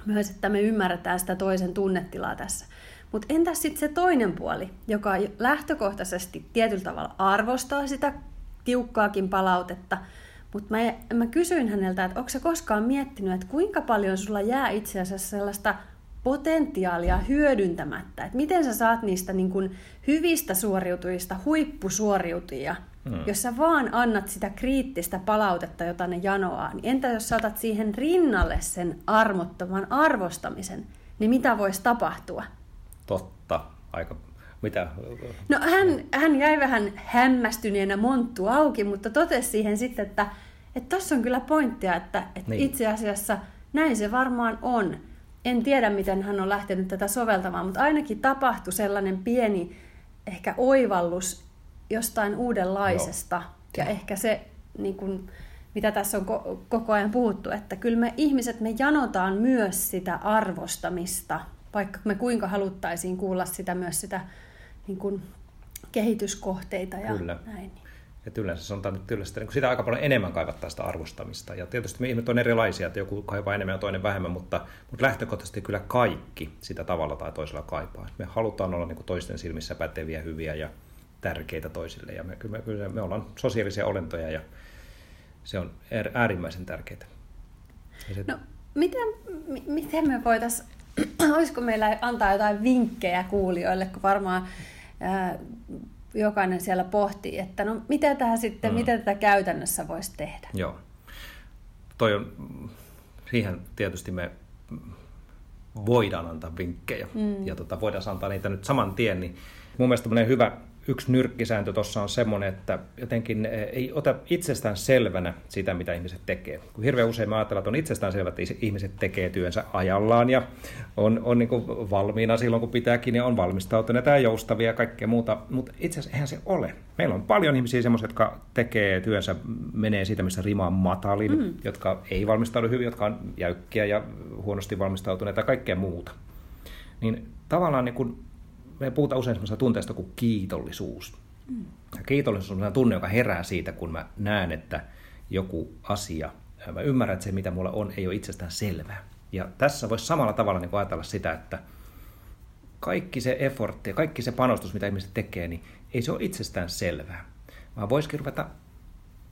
myös, 0.07 0.31
että 0.31 0.49
me 0.49 0.61
ymmärretään 0.61 1.21
sitä 1.21 1.37
toisen 1.37 1.75
tunnetilaa 1.75 2.37
tässä. 2.37 2.67
Mutta 3.13 3.27
entäs 3.35 3.63
sitten 3.63 3.81
se 3.81 3.89
toinen 3.89 4.33
puoli, 4.33 4.71
joka 4.89 5.11
lähtökohtaisesti 5.39 6.45
tietyllä 6.53 6.85
tavalla 6.85 7.15
arvostaa 7.19 7.87
sitä 7.87 8.13
tiukkaakin 8.65 9.29
palautetta, 9.29 9.99
mutta 10.53 10.75
mä, 10.75 10.95
mä 11.15 11.27
kysyin 11.27 11.69
häneltä, 11.69 12.05
että 12.05 12.19
onko 12.19 12.29
se 12.29 12.41
koskaan 12.41 12.83
miettinyt, 12.83 13.35
että 13.35 13.47
kuinka 13.47 13.81
paljon 13.81 14.19
sulla 14.19 14.41
jää 14.41 14.69
itse 14.69 15.01
asiassa 15.01 15.29
sellaista 15.29 15.75
potentiaalia 16.25 17.17
hyödyntämättä. 17.17 18.25
Että 18.25 18.37
miten 18.37 18.65
sä 18.65 18.75
saat 18.75 19.03
niistä 19.03 19.33
niin 19.33 19.51
kuin 19.51 19.77
hyvistä 20.07 20.55
suoriutujista 20.55 21.37
huippusuoriutujia, 21.45 22.77
hmm. 23.09 23.25
jos 23.27 23.43
sä 23.43 23.57
vaan 23.57 23.95
annat 23.95 24.29
sitä 24.29 24.51
kriittistä 24.51 25.19
palautetta, 25.19 25.85
jota 25.85 26.07
ne 26.07 26.17
janoaa. 26.17 26.75
Niin 26.75 26.85
entä 26.85 27.09
jos 27.09 27.29
saatat 27.29 27.59
siihen 27.59 27.95
rinnalle 27.95 28.57
sen 28.61 28.99
armottoman 29.07 29.93
arvostamisen, 29.93 30.87
niin 31.19 31.31
mitä 31.31 31.59
voisi 31.59 31.83
tapahtua? 31.83 32.45
Totta. 33.07 33.65
Aika 33.93 34.17
mitä? 34.65 34.89
No 35.49 35.59
hän, 35.61 36.05
hän 36.15 36.37
jäi 36.37 36.61
vähän 36.61 36.93
hämmästyneenä 36.95 37.97
monttu 37.97 38.47
auki, 38.47 38.85
mutta 38.85 39.11
totesi 39.11 39.49
siihen 39.49 39.79
sitten, 39.79 40.07
että 40.07 40.27
tuossa 40.89 41.15
on 41.15 41.23
kyllä 41.23 41.41
pointtia, 41.41 41.95
että, 41.95 42.23
että 42.35 42.51
niin. 42.51 42.63
itse 42.63 42.87
asiassa 42.87 43.39
näin 43.73 43.97
se 43.97 44.11
varmaan 44.11 44.59
on. 44.63 44.97
En 45.45 45.63
tiedä, 45.63 45.91
miten 45.91 46.23
hän 46.23 46.41
on 46.41 46.49
lähtenyt 46.49 46.89
tätä 46.89 47.09
soveltamaan, 47.09 47.65
mutta 47.67 47.83
ainakin 47.83 48.21
tapahtui 48.21 48.73
sellainen 48.73 49.19
pieni 49.19 49.77
ehkä 50.27 50.55
oivallus 50.57 51.44
jostain 51.91 52.37
uudenlaisesta. 52.37 53.37
Joo. 53.37 53.87
Ja 53.87 53.91
ehkä 53.91 54.17
se, 54.17 54.41
niin 54.79 54.95
kuin, 54.95 55.31
mitä 55.75 55.93
tässä 55.93 56.19
on 56.19 56.27
ko- 56.27 56.59
koko 56.69 56.93
ajan 56.93 57.11
puhuttu, 57.11 57.51
että 57.51 57.77
kyllä 57.77 57.99
me 57.99 58.15
ihmiset, 58.17 58.61
me 58.61 58.75
janotaan 58.79 59.35
myös 59.35 59.91
sitä 59.91 60.15
arvostamista, 60.15 61.41
vaikka 61.75 61.99
me 62.05 62.15
kuinka 62.15 62.49
haluttaisiin 62.49 63.17
kuulla 63.17 63.45
sitä 63.45 63.75
myös 63.75 64.01
sitä 64.01 64.21
niin 64.87 64.99
kuin, 64.99 65.23
kehityskohteita 65.93 66.97
ja 66.97 67.17
kyllä. 67.17 67.39
näin. 67.47 67.71
Että 68.27 68.41
yleensä 68.41 68.65
sanotaan 68.65 68.95
nyt 68.95 69.11
yleensä, 69.11 69.41
niin 69.41 69.53
sitä 69.53 69.71
aika 69.71 69.83
paljon 69.83 70.05
enemmän 70.05 70.33
kaivattaa 70.33 70.71
sitä 70.71 70.83
arvostamista. 70.83 71.55
Ja 71.55 71.67
tietysti 71.67 72.01
me 72.01 72.09
ihmiset 72.09 72.29
on 72.29 72.39
erilaisia, 72.39 72.87
että 72.87 72.99
joku 72.99 73.23
kaipaa 73.23 73.55
enemmän 73.55 73.75
ja 73.75 73.79
toinen 73.79 74.03
vähemmän, 74.03 74.31
mutta, 74.31 74.67
mutta 74.91 75.07
lähtökohtaisesti 75.07 75.61
kyllä 75.61 75.79
kaikki 75.79 76.53
sitä 76.61 76.85
tavalla 76.85 77.17
tai 77.17 77.33
toisella 77.33 77.63
kaipaa. 77.63 78.07
Me 78.19 78.25
halutaan 78.25 78.75
olla 78.75 78.87
niin 78.87 78.97
kuin 78.97 79.07
toisten 79.07 79.39
silmissä 79.39 79.75
päteviä, 79.75 80.23
hyviä 80.23 80.55
ja 80.55 80.69
tärkeitä 81.25 81.69
toisille. 81.69 82.13
Ja 82.13 82.25
me, 82.25 82.37
kyllä, 82.37 82.59
me, 82.59 82.63
kyllä 82.65 82.89
me 82.89 83.03
ollaan 83.03 83.27
sosiaalisia 83.37 83.87
olentoja 83.87 84.31
ja 84.31 84.41
se 85.45 85.59
on 85.59 85.71
äärimmäisen 86.15 86.67
tärkeää. 86.67 87.01
Se... 88.15 88.25
No, 88.29 88.39
miten, 88.75 89.09
miten 89.67 90.09
me 90.09 90.25
voitaisiin, 90.25 90.69
olisiko 91.37 91.61
meillä 91.61 91.99
antaa 92.01 92.33
jotain 92.33 92.63
vinkkejä 92.63 93.25
kuulijoille, 93.25 93.87
kun 93.87 94.03
varmaan 94.03 94.49
ää, 95.01 95.39
jokainen 96.15 96.61
siellä 96.61 96.85
pohtii, 96.85 97.39
että 97.39 97.65
no 97.65 97.83
miten 97.89 98.17
tähän 98.17 98.39
sitten, 98.39 98.71
mm. 98.71 98.75
miten 98.75 98.99
tätä 98.99 99.15
käytännössä 99.15 99.89
voisi 99.89 100.13
tehdä? 100.17 100.49
Joo. 100.55 100.79
Toi 101.99 102.15
on, 102.15 102.33
siihen 103.31 103.61
tietysti 103.77 104.11
me 104.11 104.31
voidaan 105.87 106.27
antaa 106.27 106.57
vinkkejä 106.59 107.09
mm. 107.15 107.47
ja 107.47 107.55
tota, 107.55 107.81
voidaan 107.81 108.03
antaa 108.07 108.29
niitä 108.29 108.49
nyt 108.49 108.65
saman 108.65 108.95
tien, 108.95 109.21
niin 109.21 109.37
mun 109.79 109.89
mielestä 109.89 110.25
hyvä 110.27 110.53
yksi 110.89 111.13
nyrkkisääntö 111.13 111.73
tuossa 111.73 112.03
on 112.03 112.09
semmoinen, 112.09 112.49
että 112.49 112.79
jotenkin 112.97 113.47
eh, 113.47 113.69
ei 113.73 113.93
ota 113.93 114.15
itsestään 114.31 114.77
selvänä 114.77 115.35
sitä, 115.49 115.75
mitä 115.75 115.93
ihmiset 115.93 116.21
tekee. 116.27 116.61
Kun 116.73 116.85
hirveän 116.85 117.09
usein 117.09 117.29
mä 117.29 117.37
ajattelen, 117.37 117.61
että 117.61 117.71
on 117.71 117.77
itsestään 117.77 118.13
selvä, 118.13 118.29
että 118.29 118.43
ihmiset 118.61 118.97
tekee 118.97 119.31
työnsä 119.31 119.65
ajallaan 119.73 120.31
ja 120.31 120.43
on, 120.97 121.21
on 121.25 121.39
niin 121.39 121.49
valmiina 121.91 122.37
silloin, 122.37 122.61
kun 122.61 122.71
pitääkin 122.71 123.15
ja 123.15 123.25
on 123.25 123.37
valmistautuneita 123.37 124.11
ja 124.11 124.19
joustavia 124.19 124.67
ja 124.67 124.73
kaikkea 124.73 125.09
muuta, 125.09 125.39
mutta 125.51 125.73
itse 125.79 126.01
asiassa 126.01 126.15
eihän 126.17 126.29
se 126.29 126.39
ole. 126.47 126.75
Meillä 126.99 127.15
on 127.15 127.23
paljon 127.23 127.57
ihmisiä 127.57 127.83
semmoisia, 127.83 128.05
jotka 128.05 128.41
tekee 128.55 129.01
työnsä, 129.01 129.37
menee 129.73 130.05
siitä, 130.05 130.23
missä 130.23 130.43
rima 130.43 130.67
on 130.67 130.73
matalin, 130.73 131.39
mm. 131.39 131.55
jotka 131.65 132.03
ei 132.11 132.27
valmistaudu 132.27 132.69
hyvin, 132.69 132.85
jotka 132.85 133.05
on 133.07 133.19
jäykkiä 133.37 133.85
ja 133.85 134.03
huonosti 134.43 134.79
valmistautuneita 134.79 135.41
ja 135.41 135.45
kaikkea 135.45 135.77
muuta. 135.77 136.13
Niin 137.01 137.29
tavallaan 137.49 137.85
niin 137.85 137.95
kun 137.95 138.25
me 138.81 138.91
puhutaan 138.91 139.19
usein 139.19 139.35
sellaisesta 139.35 139.57
tunteesta 139.57 139.95
kuin 139.95 140.13
kiitollisuus. 140.17 141.17
Mm. 141.51 141.65
Kiitollisuus 142.07 142.51
on 142.51 142.57
sellainen 142.57 142.73
tunne, 142.73 142.95
joka 142.95 143.09
herää 143.09 143.43
siitä, 143.43 143.73
kun 143.73 143.93
mä 143.93 144.07
näen, 144.17 144.53
että 144.53 144.85
joku 145.31 145.73
asia, 145.83 146.33
mä 146.73 146.81
ymmärrän, 146.81 147.15
että 147.15 147.25
se 147.25 147.33
mitä 147.33 147.51
mulla 147.51 147.71
on, 147.71 147.93
ei 147.97 148.07
ole 148.07 148.15
itsestään 148.15 148.51
selvää. 148.51 149.09
Ja 149.33 149.49
tässä 149.59 149.89
voisi 149.89 150.07
samalla 150.07 150.33
tavalla 150.33 150.61
niin 150.61 150.71
ajatella 150.73 151.03
sitä, 151.03 151.33
että 151.33 151.59
kaikki 152.81 153.21
se 153.21 153.37
effortti 153.41 153.91
ja 153.91 153.95
kaikki 153.95 154.23
se 154.23 154.33
panostus, 154.33 154.75
mitä 154.75 154.87
ihmiset 154.87 155.11
tekee, 155.15 155.49
niin 155.49 155.63
ei 155.95 156.03
se 156.03 156.13
ole 156.13 156.25
itsestään 156.25 156.71
selvää. 156.71 157.25
Vaan 157.77 157.89
voisikin 157.89 158.19
ruveta 158.21 158.47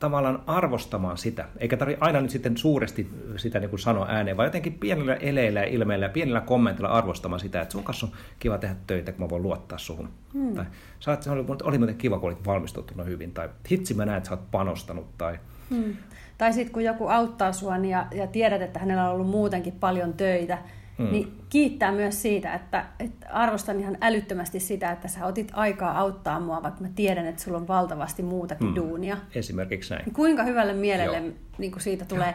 tavallaan 0.02 0.42
arvostamaan 0.46 1.18
sitä, 1.18 1.48
eikä 1.58 1.76
tarvitse 1.76 2.04
aina 2.04 2.20
nyt 2.20 2.30
sitten 2.30 2.56
suuresti 2.56 3.10
sitä 3.36 3.60
niin 3.60 3.70
kuin 3.70 3.80
sanoa 3.80 4.06
ääneen, 4.08 4.36
vaan 4.36 4.46
jotenkin 4.46 4.72
pienillä 4.72 5.14
eleillä 5.14 5.60
ja 5.60 5.66
ilmeillä 5.66 6.06
ja 6.06 6.10
pienillä 6.10 6.40
kommentilla 6.40 6.88
arvostamaan 6.88 7.40
sitä, 7.40 7.60
että 7.60 7.72
sun 7.72 7.84
kanssa 7.84 8.06
on 8.06 8.12
kiva 8.38 8.58
tehdä 8.58 8.74
töitä, 8.86 9.12
kun 9.12 9.20
mä 9.20 9.30
voin 9.30 9.42
luottaa 9.42 9.78
suhun. 9.78 10.08
Hmm. 10.32 10.54
Tai 10.54 10.64
sä 11.00 11.18
se 11.20 11.30
oli, 11.30 11.44
oli 11.62 11.78
muuten 11.78 11.96
kiva, 11.96 12.18
kun 12.18 12.28
olit 12.28 12.46
valmistautunut 12.46 13.06
hyvin, 13.06 13.32
tai 13.32 13.48
hitsi 13.70 13.94
mä 13.94 14.06
näen, 14.06 14.18
että 14.18 14.28
sä 14.28 14.34
oot 14.34 14.50
panostanut. 14.50 15.18
Tai, 15.18 15.38
hmm. 15.70 15.96
tai 16.38 16.52
sitten 16.52 16.72
kun 16.72 16.84
joku 16.84 17.08
auttaa 17.08 17.52
sua 17.52 17.78
niin 17.78 17.90
ja, 17.90 18.06
ja 18.14 18.26
tiedät, 18.26 18.62
että 18.62 18.78
hänellä 18.78 19.08
on 19.08 19.14
ollut 19.14 19.30
muutenkin 19.30 19.72
paljon 19.72 20.12
töitä, 20.12 20.58
Mm. 20.98 21.12
Niin 21.12 21.32
kiittää 21.48 21.92
myös 21.92 22.22
siitä, 22.22 22.54
että, 22.54 22.84
että 23.00 23.26
arvostan 23.30 23.80
ihan 23.80 23.98
älyttömästi 24.00 24.60
sitä, 24.60 24.92
että 24.92 25.08
sä 25.08 25.26
otit 25.26 25.48
aikaa 25.52 25.98
auttaa 25.98 26.40
mua, 26.40 26.62
vaikka 26.62 26.80
mä 26.80 26.88
tiedän, 26.94 27.26
että 27.26 27.42
sulla 27.42 27.58
on 27.58 27.68
valtavasti 27.68 28.22
muutakin 28.22 28.66
mm. 28.68 28.76
duunia. 28.76 29.16
Esimerkiksi 29.34 29.94
näin. 29.94 30.04
Niin 30.04 30.14
kuinka 30.14 30.42
hyvälle 30.42 30.72
mielelle 30.72 31.22
niin 31.58 31.72
kuin 31.72 31.82
siitä 31.82 32.04
tulee 32.04 32.34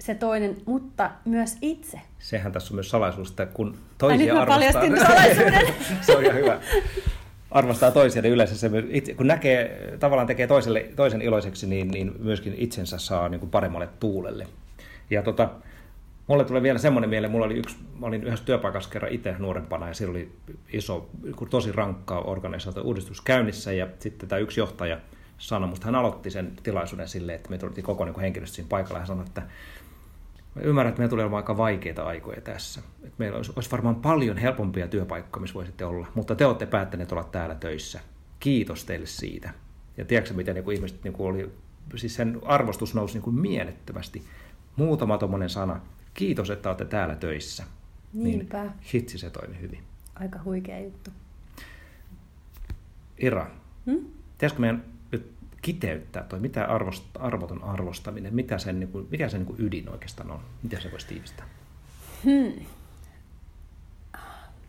se 0.00 0.14
toinen, 0.14 0.56
mutta 0.66 1.10
myös 1.24 1.56
itse. 1.60 2.00
Sehän 2.18 2.52
tässä 2.52 2.74
on 2.74 2.76
myös 2.76 2.90
salaisuus, 2.90 3.30
että 3.30 3.46
kun 3.46 3.76
toisia 3.98 4.34
Ai, 4.34 4.40
arvostaa... 4.40 5.06
salaisuuden. 5.06 5.74
se 6.06 6.16
on 6.16 6.24
ihan 6.24 6.36
hyvä. 6.36 6.60
Arvostaa 7.50 7.90
toisia, 7.90 8.22
niin 8.22 8.32
yleensä 8.32 8.56
se 8.56 8.70
itse, 8.88 9.14
kun 9.14 9.26
näkee, 9.26 9.96
tavallaan 10.00 10.26
tekee 10.26 10.46
toiselle, 10.46 10.86
toisen 10.96 11.22
iloiseksi, 11.22 11.66
niin, 11.66 11.88
niin 11.88 12.12
myöskin 12.18 12.54
itsensä 12.58 12.98
saa 12.98 13.28
niin 13.28 13.40
kuin 13.40 13.50
paremmalle 13.50 13.88
tuulelle. 14.00 14.46
Ja 15.10 15.22
tota, 15.22 15.48
Mulle 16.30 16.44
tulee 16.44 16.62
vielä 16.62 16.78
semmoinen 16.78 17.10
mieleen, 17.10 17.30
mulla 17.30 17.46
oli 17.46 17.58
yksi, 17.58 17.76
mä 17.98 18.06
olin 18.06 18.24
yhdessä 18.24 18.44
työpaikassa 18.44 18.90
kerran 18.90 19.12
itse 19.12 19.34
nuorempana 19.38 19.88
ja 19.88 19.94
siellä 19.94 20.10
oli 20.10 20.32
iso, 20.72 21.10
tosi 21.50 21.72
rankka 21.72 22.18
organisaatio 22.18 22.82
uudistus 22.82 23.20
käynnissä 23.20 23.72
ja 23.72 23.88
sitten 23.98 24.28
tämä 24.28 24.38
yksi 24.38 24.60
johtaja 24.60 24.98
sanoi, 25.38 25.68
musta 25.68 25.86
hän 25.86 25.94
aloitti 25.94 26.30
sen 26.30 26.52
tilaisuuden 26.62 27.08
silleen, 27.08 27.36
että 27.36 27.50
me 27.50 27.58
tultiin 27.58 27.84
koko 27.84 28.04
niin 28.04 28.20
henkilöstö 28.20 28.54
siinä 28.54 28.68
paikalla 28.68 29.00
ja 29.00 29.06
sanoi, 29.06 29.26
että 29.26 29.40
mä 30.54 30.62
ymmärrän, 30.62 30.88
että 30.88 30.98
meillä 30.98 31.10
tulee 31.10 31.24
olemaan 31.24 31.42
aika 31.42 31.56
vaikeita 31.56 32.02
aikoja 32.02 32.40
tässä. 32.40 32.80
Että 33.02 33.14
meillä 33.18 33.36
olisi, 33.36 33.52
olisi 33.56 33.70
varmaan 33.70 33.96
paljon 33.96 34.36
helpompia 34.36 34.88
työpaikkoja, 34.88 35.40
missä 35.40 35.54
voisitte 35.54 35.84
olla, 35.84 36.06
mutta 36.14 36.34
te 36.34 36.46
olette 36.46 36.66
päättäneet 36.66 37.12
olla 37.12 37.24
täällä 37.24 37.54
töissä. 37.54 38.00
Kiitos 38.40 38.84
teille 38.84 39.06
siitä. 39.06 39.50
Ja 39.96 40.04
tiedätkö, 40.04 40.34
miten 40.34 40.54
niin 40.54 40.64
kuin 40.64 40.74
ihmiset 40.74 41.04
niin 41.04 41.14
kuin 41.14 41.28
oli, 41.30 41.50
siis 41.96 42.14
sen 42.14 42.38
arvostus 42.44 42.94
nousi 42.94 43.14
niin 43.14 43.22
kuin 43.22 43.36
mielettömästi. 43.36 44.22
Muutama 44.76 45.18
tuommoinen 45.18 45.50
sana, 45.50 45.80
kiitos, 46.14 46.50
että 46.50 46.68
olette 46.68 46.84
täällä 46.84 47.14
töissä. 47.14 47.64
Niinpä. 48.12 48.62
Niin 48.62 48.72
hitsi 48.94 49.18
se 49.18 49.30
toimi 49.30 49.60
hyvin. 49.60 49.82
Aika 50.14 50.40
huikea 50.44 50.80
juttu. 50.80 51.10
Ira, 53.18 53.50
hmm? 53.86 54.06
pitäisikö 54.32 54.60
meidän 54.60 54.84
nyt 55.12 55.32
kiteyttää 55.62 56.22
toi, 56.22 56.40
mitä 56.40 56.64
arvost, 56.64 57.04
arvoton 57.18 57.64
arvostaminen, 57.64 58.34
mitä 58.34 58.58
sen, 58.58 58.80
niin 58.80 58.88
kuin, 58.88 59.06
mikä 59.10 59.28
sen 59.28 59.40
niin 59.40 59.46
kuin 59.46 59.66
ydin 59.66 59.88
oikeastaan 59.88 60.30
on? 60.30 60.40
Miten 60.62 60.82
se 60.82 60.90
voisi 60.90 61.06
tiivistää? 61.06 61.46
Hmm. 62.24 62.64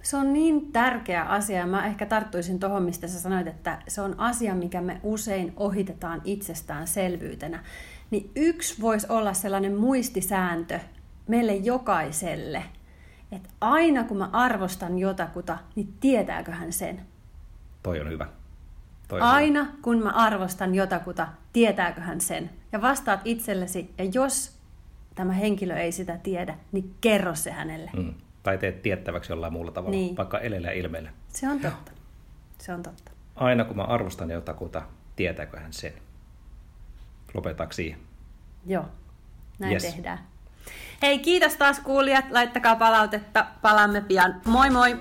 Se 0.02 0.18
on 0.18 0.34
niin 0.34 0.72
tärkeä 0.72 1.24
asia. 1.24 1.68
Mä 1.68 1.88
ehkä 1.88 2.06
tarttuisin 2.06 2.60
tuohon, 2.60 2.84
mistä 2.84 3.08
sä 3.08 3.20
sanoit, 3.20 3.48
että 3.48 3.82
se 3.88 4.02
on 4.02 4.20
asia, 4.20 4.56
mikä 4.56 4.82
me 4.82 5.00
usein 5.04 5.54
ohitetaan 5.56 6.22
itsestäänselvyytenä. 6.26 7.64
Niin 8.12 8.32
yksi 8.36 8.82
voisi 8.82 9.08
olla 9.10 9.34
sellainen 9.34 9.76
muistisääntö, 9.76 10.80
meille 11.28 11.56
jokaiselle, 11.56 12.64
että 13.32 13.50
aina 13.62 14.04
kun 14.04 14.18
mä 14.18 14.30
arvostan 14.34 15.00
jotakuta, 15.00 15.58
niin 15.76 15.94
tietääkö 16.00 16.52
hän 16.52 16.74
sen? 16.74 17.02
Toi 17.84 18.00
on 18.00 18.10
hyvä. 18.10 18.28
Toi 19.08 19.22
on 19.22 19.28
aina 19.28 19.64
hyvä. 19.64 19.74
kun 19.82 20.04
mä 20.04 20.10
arvostan 20.10 20.76
jotakuta, 20.76 21.28
tietääkö 21.54 22.02
hän 22.02 22.22
sen? 22.22 22.50
Ja 22.72 22.82
vastaat 22.82 23.20
itsellesi, 23.26 23.94
ja 23.98 24.06
jos 24.14 24.58
tämä 25.16 25.34
henkilö 25.34 25.78
ei 25.78 25.92
sitä 25.92 26.18
tiedä, 26.18 26.58
niin 26.72 26.96
kerro 27.02 27.36
se 27.36 27.52
hänelle. 27.52 27.92
Mm. 27.98 28.14
Tai 28.44 28.58
teet 28.58 28.82
tiettäväksi 28.82 29.32
jollain 29.32 29.54
muulla 29.54 29.72
tavalla, 29.72 29.96
niin. 29.96 30.18
vaikka 30.18 30.40
elellä 30.40 30.68
ja 30.68 30.74
ilmeellä. 30.74 31.10
Se 31.28 31.50
on 31.50 31.60
totta. 31.60 31.92
Se 32.58 32.74
on 32.74 32.84
totta. 32.84 33.12
Aina 33.36 33.66
kun 33.66 33.76
mä 33.76 33.84
arvostan 33.84 34.30
jotakuta, 34.30 34.82
tietääkö 35.16 35.60
hän 35.60 35.74
sen? 35.74 35.94
Lopetaanko 37.34 37.74
siihen? 37.74 38.00
Joo, 38.66 38.86
näin 39.60 39.74
yes. 39.74 39.84
tehdään. 39.84 40.20
Hei, 41.02 41.20
kiitos 41.20 41.56
taas 41.56 41.80
kuulijat. 41.80 42.32
Laittakaa 42.32 42.76
palautetta. 42.76 43.46
Palaamme 43.62 44.02
pian. 44.02 44.42
Moi 44.46 44.70
moi! 44.70 45.00